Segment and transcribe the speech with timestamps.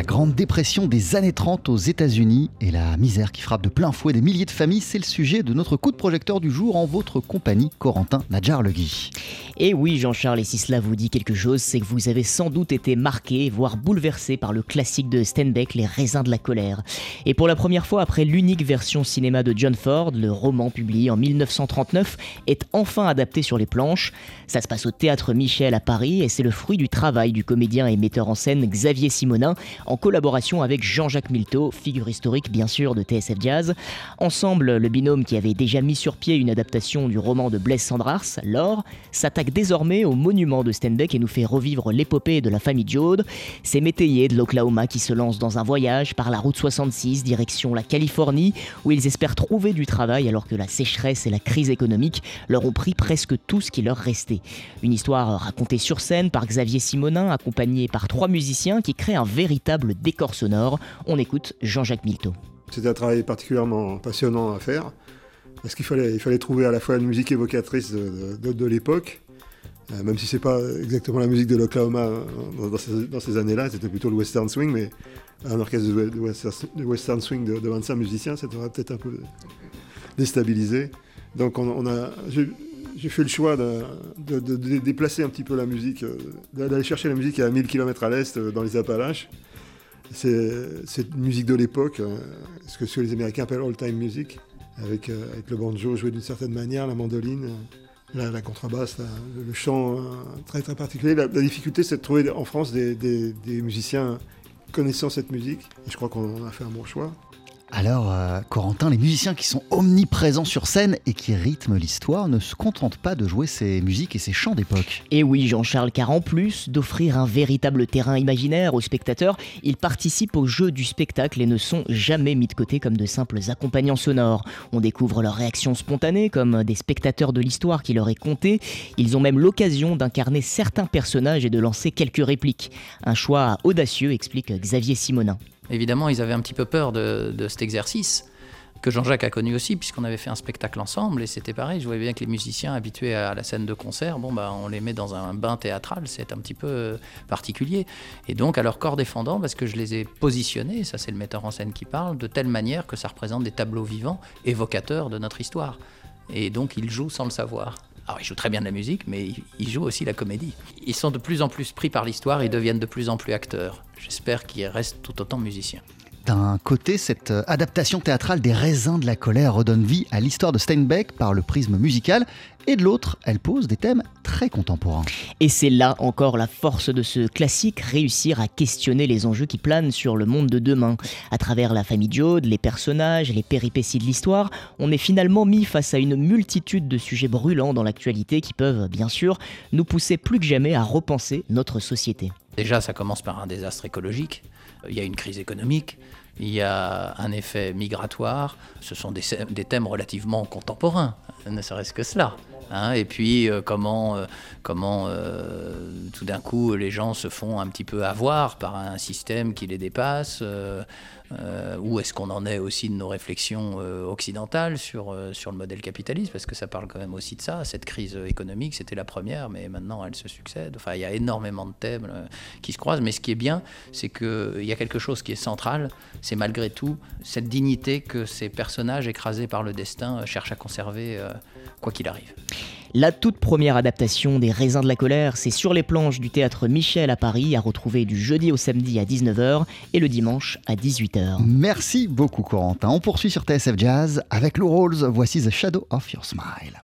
[0.00, 3.92] La Grande Dépression des années 30 aux États-Unis et la misère qui frappe de plein
[3.92, 6.76] fouet des milliers de familles, c'est le sujet de notre coup de projecteur du jour
[6.76, 9.10] en votre compagnie, Corentin Nadjar-Legui.
[9.58, 12.48] Et oui, Jean-Charles, et si cela vous dit quelque chose, c'est que vous avez sans
[12.48, 16.80] doute été marqué, voire bouleversé par le classique de Steinbeck, Les raisins de la colère.
[17.26, 21.10] Et pour la première fois après l'unique version cinéma de John Ford, le roman publié
[21.10, 24.14] en 1939 est enfin adapté sur les planches.
[24.46, 27.44] Ça se passe au théâtre Michel à Paris et c'est le fruit du travail du
[27.44, 29.56] comédien et metteur en scène Xavier Simonin
[29.90, 33.74] en collaboration avec Jean-Jacques Milteau, figure historique bien sûr de TSF Jazz.
[34.18, 37.82] Ensemble, le binôme qui avait déjà mis sur pied une adaptation du roman de Blaise
[37.82, 42.60] Sandrars, L'Or, s'attaque désormais au monument de Steinbeck et nous fait revivre l'épopée de la
[42.60, 43.26] famille Jode,
[43.64, 47.74] ces métayers de l'Oklahoma qui se lancent dans un voyage par la route 66 direction
[47.74, 48.54] la Californie
[48.84, 52.64] où ils espèrent trouver du travail alors que la sécheresse et la crise économique leur
[52.64, 54.40] ont pris presque tout ce qui leur restait.
[54.84, 59.24] Une histoire racontée sur scène par Xavier Simonin accompagné par trois musiciens qui créent un
[59.24, 60.78] véritable décor sonore.
[61.06, 62.32] On écoute Jean-Jacques Milteau.
[62.70, 64.92] C'était un travail particulièrement passionnant à faire
[65.62, 69.20] parce qu'il fallait, trouver à la fois une musique évocatrice de l'époque,
[69.92, 72.70] euh, même si c'est pas exactement la musique de l'Oklahoma euh,
[73.10, 74.90] dans, ces, années-là, c'était plutôt le western swing, mais
[75.44, 79.18] un orchestre de, western, swing de, 25 musiciens, ça devrait peut-être un peu
[80.16, 80.90] déstabiliser.
[81.34, 84.38] Donc on, a, j'ai fait le choix de,
[84.78, 86.16] déplacer un petit peu la musique, euh,
[86.52, 89.28] d'aller chercher la musique à 1000 km à l'est dans les Appalaches.
[90.12, 92.02] C'est cette musique de l'époque,
[92.66, 94.38] ce que les Américains appellent all-time music,
[94.76, 97.50] avec, avec le banjo joué d'une certaine manière, la mandoline
[98.14, 98.96] la, contrebasse,
[99.36, 100.00] le chant euh,
[100.46, 101.14] très très particulier.
[101.14, 104.18] La, difficulté, c'est de trouver en France des, musiciens
[104.72, 105.60] connaissant cette musique.
[105.86, 107.12] Je crois qu'on a fait un bon choix.
[107.72, 112.40] Alors, euh, Corentin, les musiciens qui sont omniprésents sur scène et qui rythment l'histoire ne
[112.40, 115.04] se contentent pas de jouer ces musiques et ces chants d'époque.
[115.12, 120.36] Et oui, Jean-Charles, car en plus d'offrir un véritable terrain imaginaire aux spectateurs, ils participent
[120.36, 123.96] au jeu du spectacle et ne sont jamais mis de côté comme de simples accompagnants
[123.96, 124.44] sonores.
[124.72, 128.60] On découvre leurs réactions spontanées comme des spectateurs de l'histoire qui leur est contée.
[128.98, 132.72] Ils ont même l'occasion d'incarner certains personnages et de lancer quelques répliques.
[133.04, 135.38] Un choix audacieux, explique Xavier Simonin.
[135.70, 138.26] Évidemment, ils avaient un petit peu peur de, cet exercice
[138.82, 141.86] que Jean-Jacques a connu aussi, puisqu'on avait fait un spectacle ensemble, et c'était pareil, je
[141.86, 144.80] voyais bien que les musiciens habitués à la scène de concert, bon, bah, on les
[144.80, 146.96] met dans un bain théâtral, c'est un petit peu euh,
[147.28, 147.86] particulier.
[148.26, 151.18] Et donc, à leur corps défendant, parce que je les ai positionnés, ça c'est le
[151.18, 155.10] metteur en scène qui parle, de telle manière que ça représente des tableaux vivants, évocateurs
[155.10, 155.78] de notre histoire.
[156.32, 157.74] Et donc, ils jouent sans le savoir.
[158.10, 159.28] Alors, ils jouent très bien de la musique, mais
[159.60, 160.52] ils jouent aussi la comédie.
[160.84, 163.32] Ils sont de plus en plus pris par l'histoire et deviennent de plus en plus
[163.32, 163.84] acteurs.
[163.98, 165.80] J'espère qu'ils restent tout autant musiciens.
[166.30, 170.52] D'un côté, cette euh, adaptation théâtrale des raisins de la colère redonne vie à l'histoire
[170.52, 172.24] de Steinbeck par le prisme musical,
[172.68, 175.02] et de l'autre, elle pose des thèmes très contemporains.
[175.40, 179.58] Et c'est là encore la force de ce classique, réussir à questionner les enjeux qui
[179.58, 180.96] planent sur le monde de demain.
[181.32, 185.64] À travers la famille Jode, les personnages, les péripéties de l'histoire, on est finalement mis
[185.64, 189.40] face à une multitude de sujets brûlants dans l'actualité qui peuvent, bien sûr,
[189.72, 192.30] nous pousser plus que jamais à repenser notre société.
[192.60, 194.42] Déjà, ça commence par un désastre écologique.
[194.86, 195.96] Il y a une crise économique,
[196.38, 198.58] il y a un effet migratoire.
[198.82, 199.22] Ce sont des,
[199.64, 201.16] thèmes relativement contemporains,
[201.46, 202.36] ne serait-ce que cela.
[202.70, 202.92] Hein.
[202.92, 204.26] et puis euh, comment, euh,
[204.62, 205.72] comment euh,
[206.12, 209.66] tout d'un coup les gens se font un petit peu avoir par un système qui
[209.66, 210.42] les dépasse.
[211.80, 216.32] Où est-ce qu'on en est aussi de nos réflexions occidentales sur, sur le modèle capitaliste?
[216.32, 217.64] Parce que ça parle quand même aussi de ça.
[217.64, 220.74] Cette crise économique, c'était la première, mais maintenant elle se succède.
[220.74, 222.08] Enfin, il y a énormément de thèmes
[222.62, 223.00] qui se croisent.
[223.00, 225.90] Mais ce qui est bien, c'est qu'il y a quelque chose qui est central.
[226.20, 231.24] C'est malgré tout cette dignité que ces personnages écrasés par le destin cherchent à conserver,
[231.80, 232.34] quoi qu'il arrive.
[232.92, 236.66] La toute première adaptation des Raisins de la colère, c'est sur les planches du théâtre
[236.66, 240.74] Michel à Paris, à retrouver du jeudi au samedi à 19h et le dimanche à
[240.74, 241.36] 18h.
[241.44, 242.88] Merci beaucoup Corentin.
[242.88, 245.04] On poursuit sur TSF Jazz avec Lou Rolls.
[245.04, 246.78] Voici The Shadow of Your Smile.